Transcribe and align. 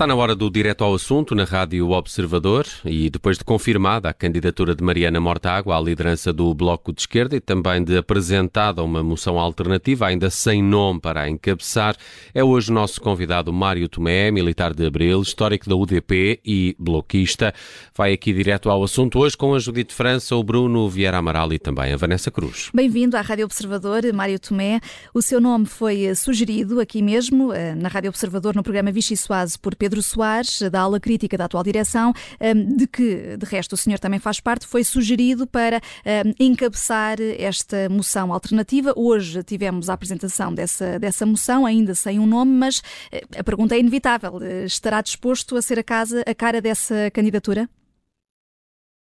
Está 0.00 0.06
na 0.06 0.14
hora 0.14 0.34
do 0.34 0.48
direto 0.48 0.82
ao 0.82 0.94
assunto 0.94 1.34
na 1.34 1.44
Rádio 1.44 1.90
Observador 1.90 2.66
e 2.86 3.10
depois 3.10 3.36
de 3.36 3.44
confirmada 3.44 4.08
a 4.08 4.14
candidatura 4.14 4.74
de 4.74 4.82
Mariana 4.82 5.20
Mortágua 5.20 5.76
à 5.76 5.78
liderança 5.82 6.32
do 6.32 6.54
Bloco 6.54 6.90
de 6.90 7.02
Esquerda 7.02 7.36
e 7.36 7.40
também 7.40 7.84
de 7.84 7.98
apresentada 7.98 8.82
uma 8.82 9.02
moção 9.02 9.38
alternativa, 9.38 10.06
ainda 10.06 10.30
sem 10.30 10.62
nome 10.62 11.00
para 11.00 11.20
a 11.20 11.28
encabeçar, 11.28 11.94
é 12.32 12.42
hoje 12.42 12.70
o 12.70 12.74
nosso 12.74 12.98
convidado 12.98 13.52
Mário 13.52 13.90
Tomé, 13.90 14.30
militar 14.30 14.72
de 14.72 14.86
Abril, 14.86 15.20
histórico 15.20 15.68
da 15.68 15.76
UDP 15.76 16.40
e 16.46 16.74
bloquista. 16.78 17.52
Vai 17.94 18.14
aqui 18.14 18.32
direto 18.32 18.70
ao 18.70 18.82
assunto 18.82 19.18
hoje 19.18 19.36
com 19.36 19.54
a 19.54 19.58
Judite 19.58 19.92
França, 19.92 20.34
o 20.34 20.42
Bruno 20.42 20.88
Vieira 20.88 21.18
Amaral 21.18 21.52
e 21.52 21.58
também 21.58 21.92
a 21.92 21.98
Vanessa 21.98 22.30
Cruz. 22.30 22.70
Bem-vindo 22.72 23.18
à 23.18 23.20
Rádio 23.20 23.44
Observador, 23.44 24.00
Mário 24.14 24.40
Tomé. 24.40 24.80
O 25.12 25.20
seu 25.20 25.42
nome 25.42 25.66
foi 25.66 26.14
sugerido 26.14 26.80
aqui 26.80 27.02
mesmo, 27.02 27.52
eh, 27.52 27.74
na 27.74 27.90
Rádio 27.90 28.08
Observador, 28.08 28.56
no 28.56 28.62
programa 28.62 28.90
Vichy 28.90 29.14
Soase, 29.14 29.58
por 29.58 29.74
Pedro 29.74 29.89
Pedro 29.90 30.02
Soares, 30.04 30.62
da 30.70 30.82
ala 30.82 31.00
crítica 31.00 31.36
da 31.36 31.46
atual 31.46 31.64
direção, 31.64 32.12
hum, 32.40 32.76
de 32.76 32.86
que, 32.86 33.36
de 33.36 33.44
resto, 33.44 33.72
o 33.72 33.76
senhor 33.76 33.98
também 33.98 34.20
faz 34.20 34.38
parte, 34.38 34.64
foi 34.64 34.84
sugerido 34.84 35.48
para 35.48 35.78
hum, 35.78 36.32
encabeçar 36.38 37.16
esta 37.20 37.88
moção 37.88 38.32
alternativa. 38.32 38.92
Hoje 38.94 39.42
tivemos 39.42 39.90
a 39.90 39.94
apresentação 39.94 40.54
dessa, 40.54 40.96
dessa 41.00 41.26
moção, 41.26 41.66
ainda 41.66 41.92
sem 41.96 42.20
um 42.20 42.26
nome, 42.26 42.52
mas 42.52 42.82
eh, 43.12 43.22
a 43.36 43.42
pergunta 43.42 43.74
é 43.74 43.80
inevitável. 43.80 44.38
Estará 44.64 45.02
disposto 45.02 45.56
a 45.56 45.62
ser 45.62 45.80
a, 45.80 45.82
casa, 45.82 46.22
a 46.24 46.34
cara 46.36 46.60
dessa 46.60 47.10
candidatura? 47.10 47.68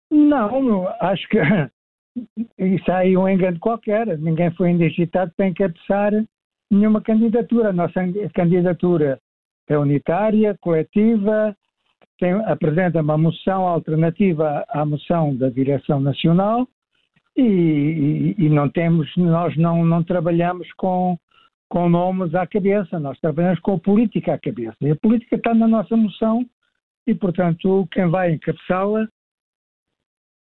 Não, 0.09 0.88
acho 1.02 1.28
que 1.28 1.40
isso 2.58 2.90
aí 2.90 3.16
é 3.16 3.20
um 3.20 3.28
engano 3.28 3.59
qualquer. 3.59 4.18
Ninguém 4.18 4.50
foi 4.52 4.70
indigitado 4.70 5.34
para 5.36 5.48
encabeçar 5.50 6.14
nenhuma 6.72 7.02
candidatura. 7.02 7.72
A 7.72 7.73
nossa 7.73 8.00
candidatura 8.34 9.20
é 9.70 9.78
unitária, 9.78 10.58
coletiva, 10.59 11.56
tem, 12.17 12.34
apresenta 12.45 13.02
uma 13.02 13.17
moção 13.17 13.67
alternativa 13.67 14.66
à 14.67 14.84
moção 14.84 15.36
da 15.36 15.50
direção 15.50 16.02
nacional 16.02 16.67
e, 17.38 18.36
e, 18.38 18.45
e 18.45 18.50
não 18.50 18.67
temos, 18.67 19.09
nós 19.16 19.56
não, 19.56 19.86
não 19.86 20.03
trabalhamos 20.03 20.67
com, 20.73 21.17
com 21.70 21.88
nomes 21.88 22.34
à 22.34 22.45
cabeça, 22.47 23.00
nós 23.00 23.17
trabalhamos 23.20 23.59
com 23.59 23.80
política 23.80 24.34
à 24.34 24.40
cabeça. 24.40 24.75
E 24.81 24.92
a 24.92 24.95
política 24.95 25.36
está 25.36 25.53
na 25.53 25.67
nossa 25.67 25.95
moção 25.95 26.44
e, 27.08 27.14
portanto, 27.14 27.88
quem 27.92 28.09
vai 28.09 28.34
encabeçá-la, 28.34 29.08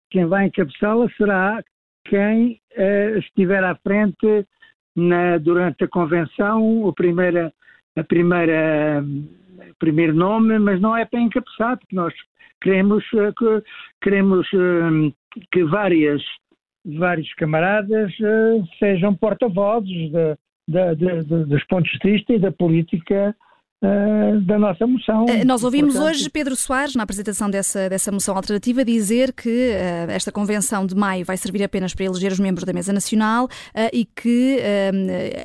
quem 0.09 0.25
vai 0.25 0.47
encabeçá-la 0.47 1.07
será 1.17 1.61
quem 2.05 2.61
eh, 2.71 3.19
estiver 3.19 3.63
à 3.63 3.75
frente 3.75 4.47
na, 4.95 5.37
durante 5.37 5.83
a 5.83 5.87
convenção, 5.87 6.87
a 6.87 6.93
primeira 6.93 7.53
a 7.97 8.03
primeira 8.03 9.03
primeiro 9.79 10.13
nome, 10.13 10.57
mas 10.59 10.79
não 10.81 10.95
é 10.95 11.05
para 11.05 11.19
encabeçar, 11.19 11.77
porque 11.77 11.95
nós 11.95 12.13
queremos 12.61 13.03
eh, 13.13 13.31
que, 13.37 13.63
queremos 14.01 14.47
eh, 14.53 15.13
que 15.51 15.63
várias, 15.65 16.21
vários 16.85 17.31
camaradas 17.35 18.11
eh, 18.19 18.61
sejam 18.79 19.15
porta-vozes 19.15 20.11
dos 21.47 21.63
pontos 21.65 21.91
de 22.01 22.11
vista 22.11 22.33
e 22.33 22.39
da 22.39 22.51
política 22.51 23.35
Uh, 23.83 24.41
da 24.41 24.57
nossa 24.57 24.87
moção. 24.87 25.25
Uh, 25.25 25.45
nós 25.45 25.63
ouvimos 25.63 25.93
Portanto, 25.93 26.09
hoje 26.09 26.29
Pedro 26.31 26.55
Soares, 26.55 26.95
na 26.95 27.03
apresentação 27.03 27.47
dessa, 27.47 27.87
dessa 27.87 28.11
moção 28.11 28.35
alternativa, 28.35 28.83
dizer 28.83 29.31
que 29.31 29.49
uh, 29.49 30.09
esta 30.09 30.31
convenção 30.31 30.83
de 30.83 30.95
maio 30.95 31.23
vai 31.23 31.37
servir 31.37 31.63
apenas 31.63 31.93
para 31.93 32.05
eleger 32.05 32.31
os 32.31 32.39
membros 32.39 32.65
da 32.65 32.73
mesa 32.73 32.91
nacional 32.91 33.47
e 33.93 34.03
que 34.05 34.57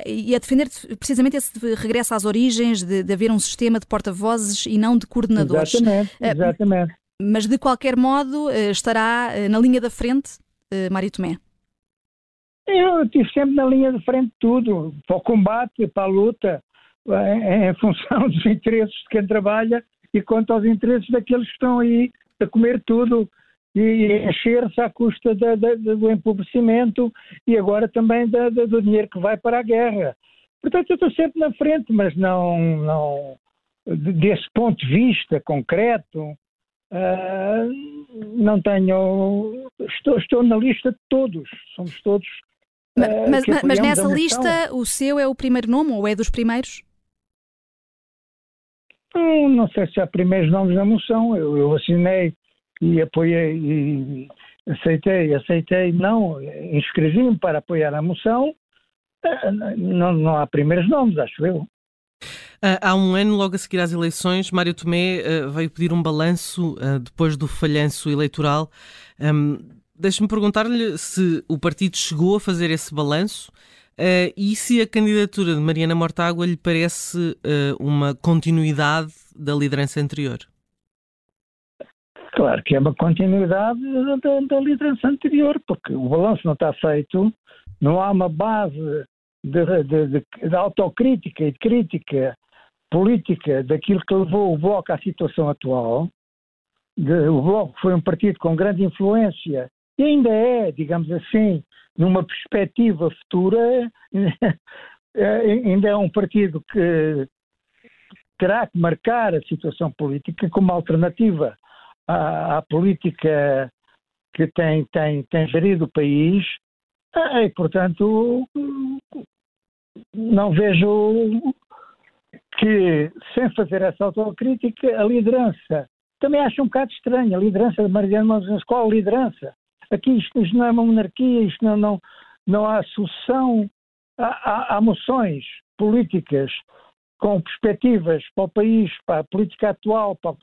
e 0.07 0.35
a 0.35 0.39
defender 0.39 0.67
precisamente 0.97 1.37
esse 1.37 1.75
regresso 1.75 2.15
às 2.15 2.25
origens 2.25 2.81
de, 2.81 3.03
de 3.03 3.13
haver 3.13 3.29
um 3.29 3.37
sistema 3.37 3.79
de 3.79 3.85
porta-vozes 3.85 4.65
e 4.65 4.79
não 4.79 4.97
de 4.97 5.05
coordenadores. 5.05 5.75
Exatamente, 5.75 6.17
exatamente. 6.19 6.95
mas 7.21 7.45
de 7.45 7.59
qualquer 7.59 7.95
modo 7.95 8.49
estará 8.71 9.29
na 9.49 9.59
linha 9.59 9.79
da 9.79 9.91
frente, 9.91 10.39
Mário 10.91 11.11
Tomé. 11.11 11.37
Eu 12.67 13.03
estive 13.03 13.29
sempre 13.29 13.53
na 13.53 13.65
linha 13.65 13.91
de 13.91 14.03
frente 14.03 14.27
de 14.27 14.35
tudo, 14.39 14.95
para 15.05 15.17
o 15.17 15.21
combate, 15.21 15.87
para 15.87 16.03
a 16.03 16.07
luta 16.07 16.63
em, 17.07 17.73
função 17.75 18.27
dos 18.29 18.45
interesses 18.45 18.95
de 18.95 19.09
quem 19.09 19.27
trabalha 19.27 19.83
e 20.13 20.21
quanto 20.21 20.53
aos 20.53 20.63
interesses 20.63 21.09
daqueles 21.09 21.45
que 21.47 21.53
estão 21.53 21.79
aí 21.79 22.11
a 22.39 22.47
comer 22.47 22.81
tudo 22.85 23.29
e 23.75 24.29
encher-se 24.29 24.79
à 24.79 24.89
custa 24.89 25.33
da, 25.33 25.55
da, 25.55 25.75
do 25.75 26.11
empobrecimento 26.11 27.11
e 27.47 27.57
agora 27.57 27.87
também 27.87 28.27
da, 28.29 28.49
do 28.49 28.81
dinheiro 28.81 29.09
que 29.09 29.19
vai 29.19 29.35
para 29.35 29.59
a 29.59 29.63
guerra. 29.63 30.15
Portanto, 30.61 30.91
eu 30.91 30.93
estou 30.93 31.11
sempre 31.11 31.39
na 31.39 31.51
frente, 31.53 31.91
mas 31.91 32.15
não, 32.15 32.57
não 32.77 33.37
desse 33.85 34.47
ponto 34.53 34.77
de 34.85 34.93
vista 34.93 35.41
concreto, 35.41 36.21
uh, 36.21 37.73
não 38.37 38.61
tenho. 38.61 39.69
Estou, 39.79 40.17
estou 40.17 40.43
na 40.43 40.55
lista 40.55 40.91
de 40.91 40.97
todos, 41.09 41.49
somos 41.75 41.99
todos. 42.01 42.27
Uh, 42.97 43.29
mas, 43.29 43.45
mas, 43.47 43.63
mas 43.63 43.79
nessa 43.79 44.07
lista, 44.07 44.73
o 44.73 44.85
seu 44.85 45.19
é 45.19 45.27
o 45.27 45.35
primeiro 45.35 45.69
nome 45.69 45.91
ou 45.91 46.07
é 46.07 46.15
dos 46.15 46.29
primeiros? 46.29 46.83
Não, 49.15 49.67
sei 49.69 49.87
se 49.87 49.99
há 49.99 50.07
primeiros 50.07 50.51
nomes 50.51 50.75
na 50.75 50.85
moção. 50.85 51.35
Eu, 51.35 51.57
eu 51.57 51.75
assinei 51.75 52.33
e 52.81 53.01
apoiei, 53.01 53.57
e 53.57 54.27
aceitei, 54.67 55.33
aceitei, 55.33 55.91
não, 55.91 56.41
inscrevi-me 56.71 57.37
para 57.37 57.59
apoiar 57.59 57.93
a 57.93 58.01
moção. 58.01 58.53
Eh, 59.23 59.51
não, 59.77 60.13
não 60.13 60.37
há 60.37 60.47
primeiros 60.47 60.89
nomes, 60.89 61.17
acho 61.17 61.45
eu. 61.45 61.67
Uh, 62.63 62.79
há 62.81 62.95
um 62.95 63.13
ano, 63.15 63.35
logo 63.35 63.55
a 63.55 63.57
seguir 63.57 63.79
às 63.79 63.91
eleições, 63.91 64.49
Mário 64.51 64.73
Tomé 64.73 65.21
uh, 65.21 65.51
veio 65.51 65.69
pedir 65.69 65.91
um 65.91 66.01
balanço 66.01 66.75
depois 67.03 67.35
do 67.35 67.47
falhanço 67.47 68.09
eleitoral. 68.09 68.69
Deixe-me 69.95 70.27
perguntar-lhe 70.27 70.97
se 70.97 71.43
o 71.47 71.57
partido 71.57 71.95
chegou 71.95 72.35
a 72.35 72.39
fazer 72.39 72.71
esse 72.71 72.93
balanço 72.93 73.51
Uh, 73.99 74.33
e 74.35 74.55
se 74.55 74.81
a 74.81 74.87
candidatura 74.87 75.53
de 75.53 75.61
Mariana 75.61 75.93
Mortágua 75.93 76.45
lhe 76.45 76.57
parece 76.57 77.17
uh, 77.17 77.83
uma 77.83 78.15
continuidade 78.15 79.13
da 79.35 79.53
liderança 79.53 79.99
anterior? 79.99 80.39
Claro 82.33 82.63
que 82.63 82.75
é 82.75 82.79
uma 82.79 82.95
continuidade 82.95 83.79
da, 83.79 84.39
da 84.39 84.59
liderança 84.59 85.07
anterior, 85.07 85.61
porque 85.67 85.93
o 85.93 86.09
balanço 86.09 86.41
não 86.45 86.53
está 86.53 86.73
feito, 86.73 87.31
não 87.79 88.01
há 88.01 88.09
uma 88.09 88.27
base 88.27 89.05
de, 89.43 89.83
de, 89.83 90.07
de, 90.07 90.49
de 90.49 90.55
autocrítica 90.55 91.43
e 91.43 91.51
de 91.51 91.59
crítica 91.59 92.35
política 92.89 93.63
daquilo 93.63 94.01
que 94.07 94.13
levou 94.13 94.53
o 94.53 94.57
Bloco 94.57 94.91
à 94.91 94.97
situação 94.99 95.49
atual. 95.49 96.09
o 96.97 97.41
Bloco 97.41 97.73
foi 97.81 97.93
um 97.93 98.01
partido 98.01 98.39
com 98.39 98.55
grande 98.55 98.83
influência 98.83 99.69
e 99.97 100.03
ainda 100.03 100.29
é, 100.29 100.71
digamos 100.71 101.11
assim, 101.11 101.63
numa 101.97 102.23
perspectiva 102.23 103.09
futura, 103.11 103.91
é, 105.15 105.25
ainda 105.65 105.89
é 105.89 105.95
um 105.95 106.09
partido 106.09 106.63
que 106.71 107.27
terá 108.37 108.67
que 108.67 108.77
marcar 108.77 109.35
a 109.35 109.41
situação 109.41 109.91
política 109.91 110.49
como 110.49 110.71
alternativa 110.71 111.55
à, 112.07 112.57
à 112.57 112.61
política 112.63 113.71
que 114.33 114.47
tem, 114.47 114.85
tem, 114.91 115.23
tem 115.23 115.47
gerido 115.47 115.85
o 115.85 115.91
país, 115.91 116.43
e, 117.15 117.49
portanto, 117.49 118.47
não 120.13 120.51
vejo 120.51 121.53
que, 122.57 123.11
sem 123.33 123.53
fazer 123.53 123.81
essa 123.83 124.05
autocrítica, 124.05 124.99
a 124.99 125.03
liderança, 125.03 125.87
também 126.19 126.41
acho 126.41 126.61
um 126.61 126.65
bocado 126.65 126.91
estranho, 126.91 127.35
a 127.35 127.39
liderança 127.39 127.83
de 127.83 127.91
Mariana 127.91 128.39
Mons, 128.39 128.63
qual 128.63 128.89
liderança? 128.89 129.53
Aqui 129.93 130.11
isto, 130.11 130.41
isto, 130.41 130.57
não 130.57 130.65
é 130.65 130.71
uma 130.71 130.85
monarquia, 130.85 131.41
isto 131.43 131.63
não, 131.63 131.77
não, 131.77 132.01
não 132.47 132.67
há 132.67 132.83
solução. 132.83 133.69
Há, 134.17 134.25
há, 134.25 134.77
há 134.77 134.81
moções 134.81 135.43
políticas 135.77 136.51
com 137.17 137.41
perspectivas 137.41 138.23
para 138.35 138.43
o 138.45 138.49
país, 138.49 138.91
para 139.05 139.19
a 139.19 139.23
política 139.23 139.69
atual, 139.69 140.15
para, 140.15 140.33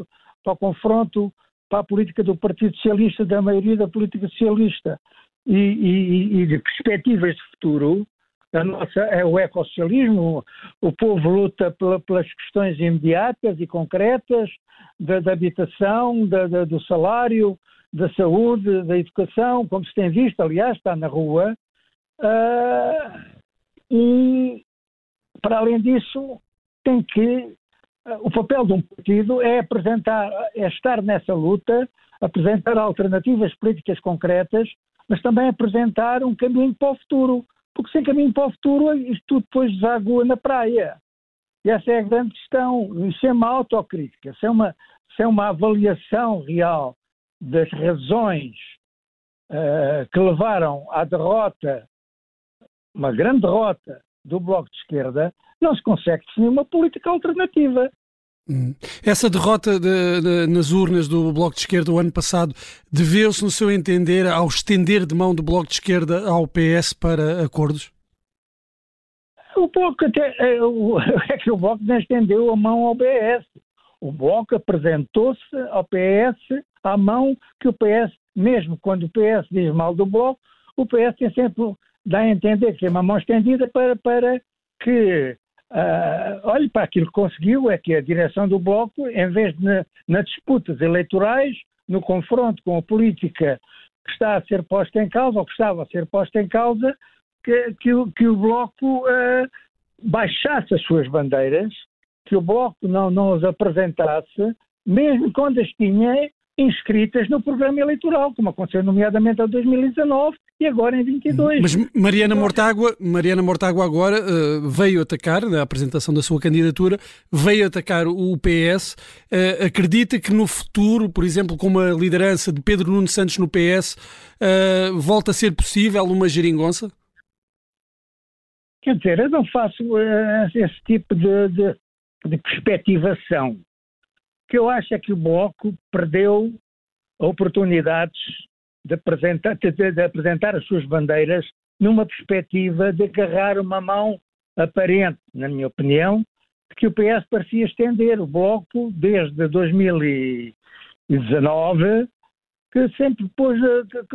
para 0.45 0.53
o 0.53 0.57
confronto, 0.57 1.33
para 1.69 1.81
a 1.81 1.85
política 1.85 2.23
do 2.23 2.37
Partido 2.37 2.75
Socialista, 2.77 3.25
da 3.25 3.43
maioria 3.43 3.77
da 3.77 3.89
política 3.89 4.29
socialista, 4.29 4.99
e, 5.47 5.57
e, 5.57 6.41
e 6.41 6.47
de 6.47 6.59
perspectivas 6.59 7.35
de 7.35 7.43
futuro, 7.51 8.07
a 8.53 8.65
nossa 8.65 9.01
é 9.01 9.25
o 9.25 9.39
ecossocialismo, 9.39 10.45
o 10.81 10.93
povo 10.93 11.29
luta 11.29 11.71
pela, 11.73 12.01
pelas 12.01 12.27
questões 12.35 12.79
imediatas 12.79 13.61
e 13.61 13.67
concretas 13.67 14.51
da, 14.99 15.21
da 15.21 15.33
habitação, 15.33 16.27
da, 16.27 16.47
da, 16.49 16.65
do 16.65 16.81
salário, 16.83 17.57
da 17.93 18.09
saúde, 18.15 18.83
da 18.85 18.97
educação, 18.97 19.67
como 19.67 19.85
se 19.85 19.95
tem 19.95 20.11
visto, 20.11 20.41
aliás, 20.41 20.77
está 20.77 20.95
na 20.95 21.09
rua. 21.09 21.57
Uh, 22.21 23.41
e, 23.91 24.65
para 25.43 25.59
além 25.59 25.81
disso, 25.81 26.41
tem 26.85 27.03
que. 27.03 27.57
Uh, 28.07 28.19
o 28.21 28.31
papel 28.31 28.67
de 28.67 28.73
um 28.75 28.83
partido 28.83 29.43
é 29.43 29.59
apresentar, 29.59 30.31
é 30.55 30.69
estar 30.69 31.03
nessa 31.03 31.35
luta, 31.35 31.89
apresentar 32.21 32.79
alternativas 32.79 33.55
políticas 33.57 33.99
concretas, 34.01 34.69
mas 35.09 35.21
também 35.23 35.49
apresentar 35.49 36.23
um 36.23 36.35
caminho 36.35 36.75
para 36.75 36.93
o 36.93 36.97
futuro. 36.97 37.45
Porque 37.75 37.91
sem 37.91 38.05
caminho 38.05 38.33
para 38.33 38.47
o 38.47 38.53
futuro, 38.53 38.95
isto 38.95 39.25
tudo 39.27 39.43
depois 39.43 39.73
desagua 39.73 40.25
na 40.25 40.37
praia. 40.37 40.97
E 41.65 41.71
essa 41.71 41.91
é 41.91 41.99
a 41.99 42.03
grande 42.03 42.33
questão. 42.33 43.09
Isso 43.09 43.27
é 43.27 43.33
uma 43.33 43.49
autocrítica, 43.49 44.31
isso 44.31 44.47
é 44.47 44.51
uma, 44.51 44.75
isso 45.11 45.23
é 45.23 45.27
uma 45.27 45.49
avaliação 45.49 46.43
real 46.43 46.97
das 47.41 47.71
razões 47.71 48.55
uh, 49.51 50.09
que 50.13 50.19
levaram 50.19 50.87
à 50.91 51.05
derrota, 51.05 51.89
uma 52.95 53.13
grande 53.13 53.43
derrota 53.43 54.01
do 54.25 54.39
Bloco 54.39 54.69
de 54.71 54.77
Esquerda, 54.79 55.33
não 55.61 55.75
se 55.75 55.83
consegue 55.83 56.25
definir 56.27 56.49
uma 56.49 56.65
política 56.65 57.11
alternativa. 57.11 57.91
Hum. 58.49 58.75
Essa 59.05 59.31
derrota 59.31 59.79
de, 59.79 60.21
de, 60.21 60.47
nas 60.47 60.73
urnas 60.73 61.07
do 61.07 61.33
Bloco 61.33 61.55
de 61.55 61.61
Esquerda 61.61 61.93
o 61.93 61.99
ano 61.99 62.13
passado 62.13 62.55
deveu-se, 62.91 63.45
no 63.45 63.51
seu 63.51 63.71
entender, 63.71 64.27
ao 64.27 64.47
estender 64.49 65.07
de 65.07 65.15
mão 65.15 65.35
do 65.35 65.43
Bloco 65.43 65.69
de 65.69 65.75
Esquerda 65.75 66.29
ao 66.29 66.47
PS 66.47 66.93
para 66.93 67.45
acordos? 67.45 67.93
O 69.57 69.69
Bloco 69.69 70.05
até, 70.07 70.35
é 71.33 71.39
que 71.39 71.51
o 71.51 71.57
Bloco 71.57 71.83
não 71.85 71.99
estendeu 71.99 72.51
a 72.51 72.57
mão 72.57 72.87
ao 72.87 72.97
PS. 72.97 73.47
O 74.01 74.11
Bloco 74.11 74.57
apresentou-se 74.57 75.57
ao 75.71 75.85
PS 75.85 76.65
à 76.85 76.97
mão 76.97 77.37
que 77.61 77.69
o 77.69 77.73
PS, 77.73 78.13
mesmo 78.35 78.79
quando 78.81 79.05
o 79.05 79.09
PS 79.09 79.47
diz 79.51 79.73
mal 79.75 79.95
do 79.95 80.07
Bloco, 80.07 80.41
o 80.77 80.87
PS 80.87 81.17
tem 81.19 81.33
sempre 81.33 81.75
dá 82.05 82.21
a 82.21 82.29
entender 82.29 82.75
que 82.75 82.87
é 82.87 82.91
uma 82.91 83.03
mão 83.03 83.19
estendida 83.19 83.69
para, 83.69 83.95
para 83.97 84.41
que 84.83 85.37
uh, 85.71 86.49
olhe 86.49 86.69
para 86.69 86.85
aquilo 86.85 87.07
que 87.07 87.13
conseguiu, 87.13 87.71
é 87.71 87.79
que 87.79 87.95
a 87.95 88.01
direção 88.01 88.49
do 88.49 88.59
Bloco, 88.59 89.09
em 89.09 89.31
vez 89.31 89.57
de 89.57 89.65
na, 89.65 89.85
nas 90.09 90.25
disputas 90.25 90.81
eleitorais, 90.81 91.57
no 91.89 92.01
confronto 92.01 92.63
com 92.65 92.79
a 92.79 92.83
política 92.83 93.61
que 94.05 94.13
está 94.13 94.37
a 94.37 94.43
ser 94.43 94.63
posta 94.63 95.03
em 95.03 95.09
causa, 95.09 95.39
ou 95.39 95.45
que 95.45 95.53
estava 95.53 95.83
a 95.83 95.87
ser 95.87 96.07
posta 96.07 96.41
em 96.41 96.49
causa, 96.49 96.97
que, 97.45 97.75
que, 97.81 97.91
que 98.17 98.27
o 98.27 98.37
Bloco 98.37 99.01
uh, 99.01 99.49
baixasse 100.03 100.75
as 100.75 100.83
suas 100.83 101.07
bandeiras, 101.09 101.73
que 102.25 102.37
o 102.37 102.41
Bloco 102.41 102.89
não, 102.89 103.11
não 103.11 103.35
as 103.35 103.45
apresentasse, 103.45 104.57
mesmo 104.87 105.33
quando 105.33 105.61
as 105.61 105.69
tinha 105.73 106.31
inscritas 106.61 107.29
no 107.29 107.41
programa 107.43 107.81
eleitoral, 107.81 108.35
como 108.35 108.51
aconteceu 108.51 108.83
nomeadamente 108.83 109.41
em 109.41 109.47
2019 109.47 110.37
e 110.61 110.67
agora 110.67 110.97
em 110.97 111.03
22. 111.03 111.61
Mas 111.61 111.77
Mariana 111.95 112.35
Mortágua, 112.35 112.95
Mariana 113.01 113.43
Mortágua 113.43 113.85
agora 113.85 114.17
uh, 114.21 114.69
veio 114.69 115.01
atacar, 115.01 115.43
na 115.43 115.63
apresentação 115.63 116.13
da 116.13 116.23
sua 116.23 116.39
candidatura, 116.39 116.99
veio 117.33 117.67
atacar 117.67 118.07
o 118.07 118.37
PS. 118.37 118.95
Uh, 119.33 119.65
acredita 119.67 120.21
que 120.21 120.33
no 120.33 120.47
futuro, 120.47 121.09
por 121.09 121.25
exemplo, 121.25 121.57
com 121.57 121.67
uma 121.67 121.91
liderança 121.91 122.53
de 122.53 122.61
Pedro 122.61 122.91
Nuno 122.91 123.09
Santos 123.09 123.39
no 123.39 123.49
PS, 123.49 123.95
uh, 123.95 123.99
eh, 124.41 124.91
volta 124.95 125.31
a 125.31 125.35
ser 125.35 125.53
possível 125.53 126.05
uma 126.05 126.29
geringonça? 126.29 126.91
Quer 128.83 128.97
dizer, 128.97 129.19
eu 129.19 129.31
não 129.31 129.45
faço 129.47 129.83
esse 130.55 130.81
tipo 130.87 131.15
de, 131.15 131.49
de, 131.49 131.77
de 132.27 132.39
perspectivação 132.39 133.59
que 134.51 134.59
eu 134.59 134.69
acho 134.69 134.93
é 134.93 134.99
que 134.99 135.13
o 135.13 135.17
Bloco 135.17 135.73
perdeu 135.93 136.53
oportunidades 137.19 138.19
de 138.85 138.95
apresentar, 138.95 139.57
de, 139.57 139.71
de 139.71 140.03
apresentar 140.03 140.57
as 140.57 140.67
suas 140.67 140.85
bandeiras 140.85 141.47
numa 141.79 142.05
perspectiva 142.05 142.93
de 142.93 143.05
agarrar 143.05 143.61
uma 143.61 143.81
mão 143.81 144.21
aparente, 144.57 145.21
na 145.33 145.49
minha 145.49 145.69
opinião, 145.69 146.25
que 146.77 146.89
o 146.89 146.93
PS 146.93 147.25
parecia 147.31 147.65
estender. 147.65 148.21
O 148.21 148.27
Bloco, 148.27 148.91
desde 148.93 149.47
2019, 149.49 152.09
que 152.73 152.89
sempre 152.97 153.29
pôs 153.37 153.57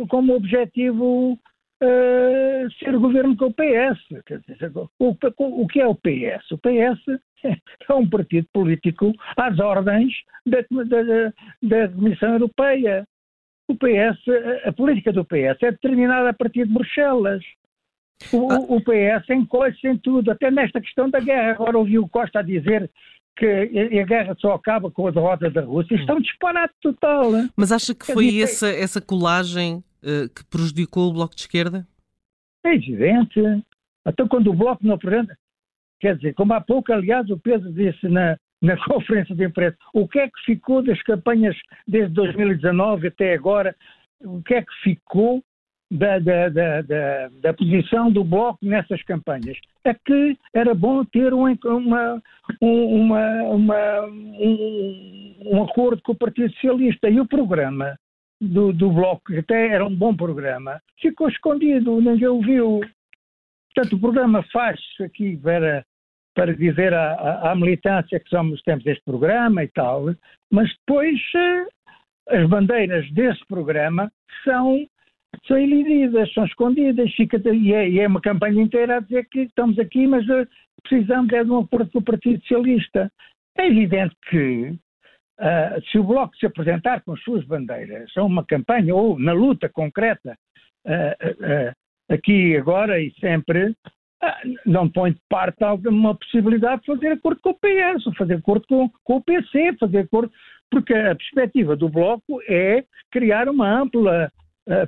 como 0.08 0.36
objetivo 0.36 1.38
uh, 1.82 2.70
ser 2.78 2.96
governo 2.98 3.36
com 3.36 3.46
o 3.46 3.54
PS. 3.54 4.00
O, 4.98 5.10
o, 5.10 5.62
o, 5.62 5.66
que 5.66 5.80
é 5.80 5.86
o 5.86 5.94
PS? 5.94 6.50
O 6.52 6.58
PS 6.58 7.20
é 7.88 7.94
um 7.94 8.08
partido 8.08 8.46
político 8.52 9.12
às 9.36 9.58
ordens 9.58 10.12
da, 10.44 10.58
da, 10.60 11.32
da 11.62 11.88
Comissão 11.88 12.32
Europeia. 12.32 13.06
O 13.68 13.74
PS, 13.74 14.22
a 14.64 14.72
política 14.72 15.12
do 15.12 15.24
PS 15.24 15.62
é 15.62 15.72
determinada 15.72 16.30
a 16.30 16.34
partir 16.34 16.66
de 16.66 16.72
Bruxelas. 16.72 17.42
O, 18.32 18.50
ah. 18.50 18.60
o 18.60 18.80
PS 18.80 19.28
encolhe-se 19.30 19.86
em 19.88 19.98
tudo, 19.98 20.30
até 20.30 20.50
nesta 20.50 20.80
questão 20.80 21.10
da 21.10 21.20
guerra. 21.20 21.52
Agora 21.52 21.78
ouvi 21.78 21.98
o 21.98 22.08
Costa 22.08 22.42
dizer 22.42 22.90
que 23.36 23.46
a 24.00 24.04
guerra 24.04 24.34
só 24.38 24.54
acaba 24.54 24.90
com 24.90 25.06
a 25.06 25.10
derrota 25.10 25.50
da 25.50 25.60
Rússia. 25.60 25.94
Isto 25.94 26.10
é 26.10 26.14
um 26.14 26.20
disparate 26.20 26.74
total. 26.80 27.30
Mas 27.54 27.70
acha 27.70 27.94
que 27.94 28.06
foi 28.06 28.40
essa, 28.40 28.68
essa 28.68 29.00
colagem 29.00 29.84
uh, 30.02 30.28
que 30.34 30.44
prejudicou 30.44 31.08
o 31.08 31.12
Bloco 31.12 31.34
de 31.34 31.42
Esquerda? 31.42 31.86
É 32.64 32.74
evidente. 32.74 33.40
Então, 34.06 34.28
quando 34.28 34.48
o 34.50 34.54
Bloco 34.54 34.86
não 34.86 34.94
apresenta. 34.94 35.36
Quer 36.00 36.16
dizer, 36.16 36.34
como 36.34 36.52
há 36.52 36.60
pouco, 36.60 36.92
aliás, 36.92 37.28
o 37.30 37.38
Pedro 37.38 37.72
disse 37.72 38.08
na, 38.08 38.36
na 38.60 38.76
conferência 38.84 39.34
de 39.34 39.44
imprensa, 39.44 39.76
o 39.94 40.06
que 40.06 40.18
é 40.18 40.26
que 40.26 40.44
ficou 40.44 40.82
das 40.82 41.00
campanhas 41.02 41.56
desde 41.86 42.12
2019 42.14 43.08
até 43.08 43.34
agora? 43.34 43.74
O 44.20 44.42
que 44.42 44.54
é 44.54 44.62
que 44.62 44.72
ficou 44.82 45.42
da, 45.90 46.18
da, 46.18 46.48
da, 46.48 46.82
da, 46.82 47.28
da 47.40 47.54
posição 47.54 48.10
do 48.10 48.24
Bloco 48.24 48.58
nessas 48.62 49.02
campanhas? 49.04 49.56
É 49.84 49.94
que 49.94 50.36
era 50.52 50.74
bom 50.74 51.04
ter 51.04 51.32
um, 51.32 51.44
uma, 51.64 52.22
uma, 52.60 53.42
uma, 53.44 54.06
um, 54.06 55.36
um 55.44 55.62
acordo 55.62 56.02
com 56.02 56.12
o 56.12 56.16
Partido 56.16 56.52
Socialista 56.54 57.08
e 57.08 57.20
o 57.20 57.26
programa 57.26 57.96
do, 58.40 58.72
do 58.72 58.90
Bloco, 58.90 59.32
que 59.32 59.38
até 59.38 59.68
era 59.68 59.84
um 59.84 59.94
bom 59.94 60.14
programa, 60.14 60.80
ficou 61.00 61.28
escondido, 61.28 62.00
ninguém 62.00 62.28
ouviu. 62.28 62.80
Portanto, 63.74 63.96
o 63.96 64.00
programa 64.00 64.42
faz-se 64.52 65.02
aqui 65.02 65.36
para, 65.36 65.84
para 66.34 66.54
dizer 66.54 66.92
à, 66.94 67.50
à, 67.50 67.54
militância 67.54 68.20
que 68.20 68.28
somos, 68.28 68.62
temos 68.62 68.86
este 68.86 69.02
programa 69.04 69.64
e 69.64 69.68
tal, 69.68 70.14
mas 70.50 70.68
depois 70.78 71.18
eh, 71.34 71.66
as 72.28 72.48
bandeiras 72.48 73.10
desse 73.12 73.44
programa 73.46 74.10
são, 74.44 74.86
são 75.46 75.58
elididas, 75.58 76.32
são 76.32 76.44
escondidas, 76.44 77.12
fica, 77.14 77.40
e, 77.52 77.72
é, 77.72 77.88
e 77.88 78.00
é 78.00 78.06
uma 78.06 78.20
campanha 78.20 78.62
inteira 78.62 78.96
a 78.96 79.00
dizer 79.00 79.26
que 79.30 79.40
estamos 79.40 79.78
aqui, 79.78 80.06
mas 80.06 80.28
eh, 80.28 80.46
precisamos 80.82 81.32
é 81.32 81.44
de 81.44 81.50
um 81.50 81.60
acordo 81.60 81.90
com 81.90 81.98
o 81.98 82.04
Partido 82.04 82.40
Socialista. 82.42 83.10
É 83.58 83.66
evidente 83.66 84.14
que 84.28 84.78
Uh, 85.38 85.82
se 85.90 85.98
o 85.98 86.04
Bloco 86.04 86.34
se 86.36 86.46
apresentar 86.46 87.02
com 87.02 87.12
as 87.12 87.20
suas 87.20 87.44
bandeiras 87.44 88.10
a 88.16 88.22
uma 88.22 88.42
campanha 88.42 88.94
ou 88.94 89.18
na 89.18 89.34
luta 89.34 89.68
concreta 89.68 90.36
uh, 90.86 91.70
uh, 91.70 91.74
aqui 92.08 92.56
agora 92.56 92.98
e 92.98 93.12
sempre, 93.20 93.74
não 94.64 94.88
põe 94.88 95.12
de 95.12 95.20
parte 95.28 95.62
alguma 95.62 96.14
possibilidade 96.14 96.80
de 96.80 96.86
fazer 96.86 97.08
acordo 97.08 97.40
com 97.42 97.50
o 97.50 97.54
PS, 97.54 98.16
fazer 98.16 98.34
acordo 98.34 98.66
com, 98.66 98.90
com 99.04 99.16
o 99.16 99.22
PC, 99.22 99.76
fazer 99.78 99.98
acordo, 99.98 100.32
porque 100.70 100.94
a 100.94 101.14
perspectiva 101.14 101.76
do 101.76 101.90
Bloco 101.90 102.40
é 102.48 102.82
criar 103.12 103.46
uma 103.48 103.68
ampla 103.68 104.32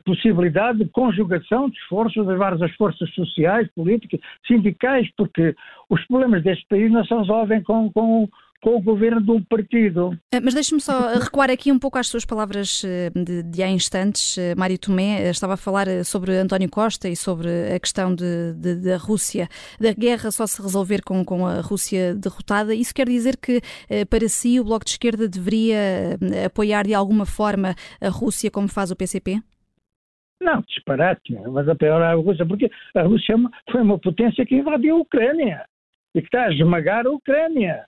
possibilidade 0.05 0.79
de 0.79 0.91
conjugação 0.91 1.71
de 1.71 1.77
esforços 1.79 2.27
das 2.27 2.37
várias 2.37 2.75
forças 2.75 3.09
sociais, 3.15 3.69
políticas, 3.77 4.19
sindicais, 4.45 5.09
porque 5.17 5.55
os 5.89 6.05
problemas 6.07 6.43
deste 6.43 6.67
país 6.67 6.91
não 6.91 7.05
se 7.05 7.15
resolvem 7.15 7.63
com, 7.63 7.93
com 7.93 8.29
com 8.61 8.77
o 8.77 8.81
governo 8.81 9.21
de 9.23 9.31
um 9.31 9.43
partido. 9.43 10.11
Eh, 10.33 10.41
mas 10.41 10.55
deixe-me 10.55 10.81
só 10.81 11.15
recuar 11.15 11.51
aqui 11.51 11.71
um 11.71 11.79
pouco 11.79 11.99
às 11.99 12.09
suas 12.09 12.25
palavras 12.25 12.83
eh, 12.85 13.11
de, 13.11 13.43
de 13.43 13.63
há 13.63 13.69
instantes. 13.69 14.37
Eh, 14.37 14.55
Mário 14.57 14.79
Tomé 14.79 15.31
estava 15.31 15.55
a 15.55 15.57
falar 15.57 15.87
sobre 16.05 16.37
António 16.37 16.69
Costa 16.69 17.09
e 17.09 17.15
sobre 17.15 17.49
a 17.75 17.79
questão 17.79 18.15
de, 18.15 18.55
de, 18.55 18.77
da 18.77 18.97
Rússia, 18.97 19.49
da 19.81 19.93
guerra 19.93 20.31
só 20.31 20.47
se 20.47 20.61
resolver 20.61 21.03
com, 21.03 21.25
com 21.25 21.47
a 21.47 21.61
Rússia 21.61 22.15
derrotada. 22.15 22.75
Isso 22.75 22.95
quer 22.95 23.07
dizer 23.09 23.37
que, 23.37 23.61
para 24.11 24.29
si, 24.29 24.59
o 24.59 24.65
Bloco 24.65 24.85
de 24.85 24.93
Esquerda 24.93 25.29
deveria 25.29 26.19
apoiar 26.45 26.85
de 26.85 26.95
alguma 26.95 27.25
forma 27.25 27.75
a 28.01 28.09
Rússia 28.09 28.51
como 28.51 28.69
faz 28.69 28.91
o 28.91 28.97
PCP? 28.97 29.41
Não, 30.41 30.63
disparate, 30.63 31.35
mas 31.51 31.69
a 31.69 31.75
pior 31.75 32.01
a 32.01 32.15
Rússia, 32.15 32.47
porque 32.47 32.71
a 32.95 33.03
Rússia 33.03 33.35
é 33.35 33.73
foi 33.73 33.83
uma 33.83 33.99
potência 33.99 34.47
que 34.47 34.57
invadiu 34.57 34.97
a 34.97 35.01
Ucrânia 35.01 35.65
e 36.15 36.21
que 36.21 36.27
está 36.27 36.45
a 36.45 36.53
esmagar 36.53 37.07
a 37.07 37.11
Ucrânia. 37.11 37.85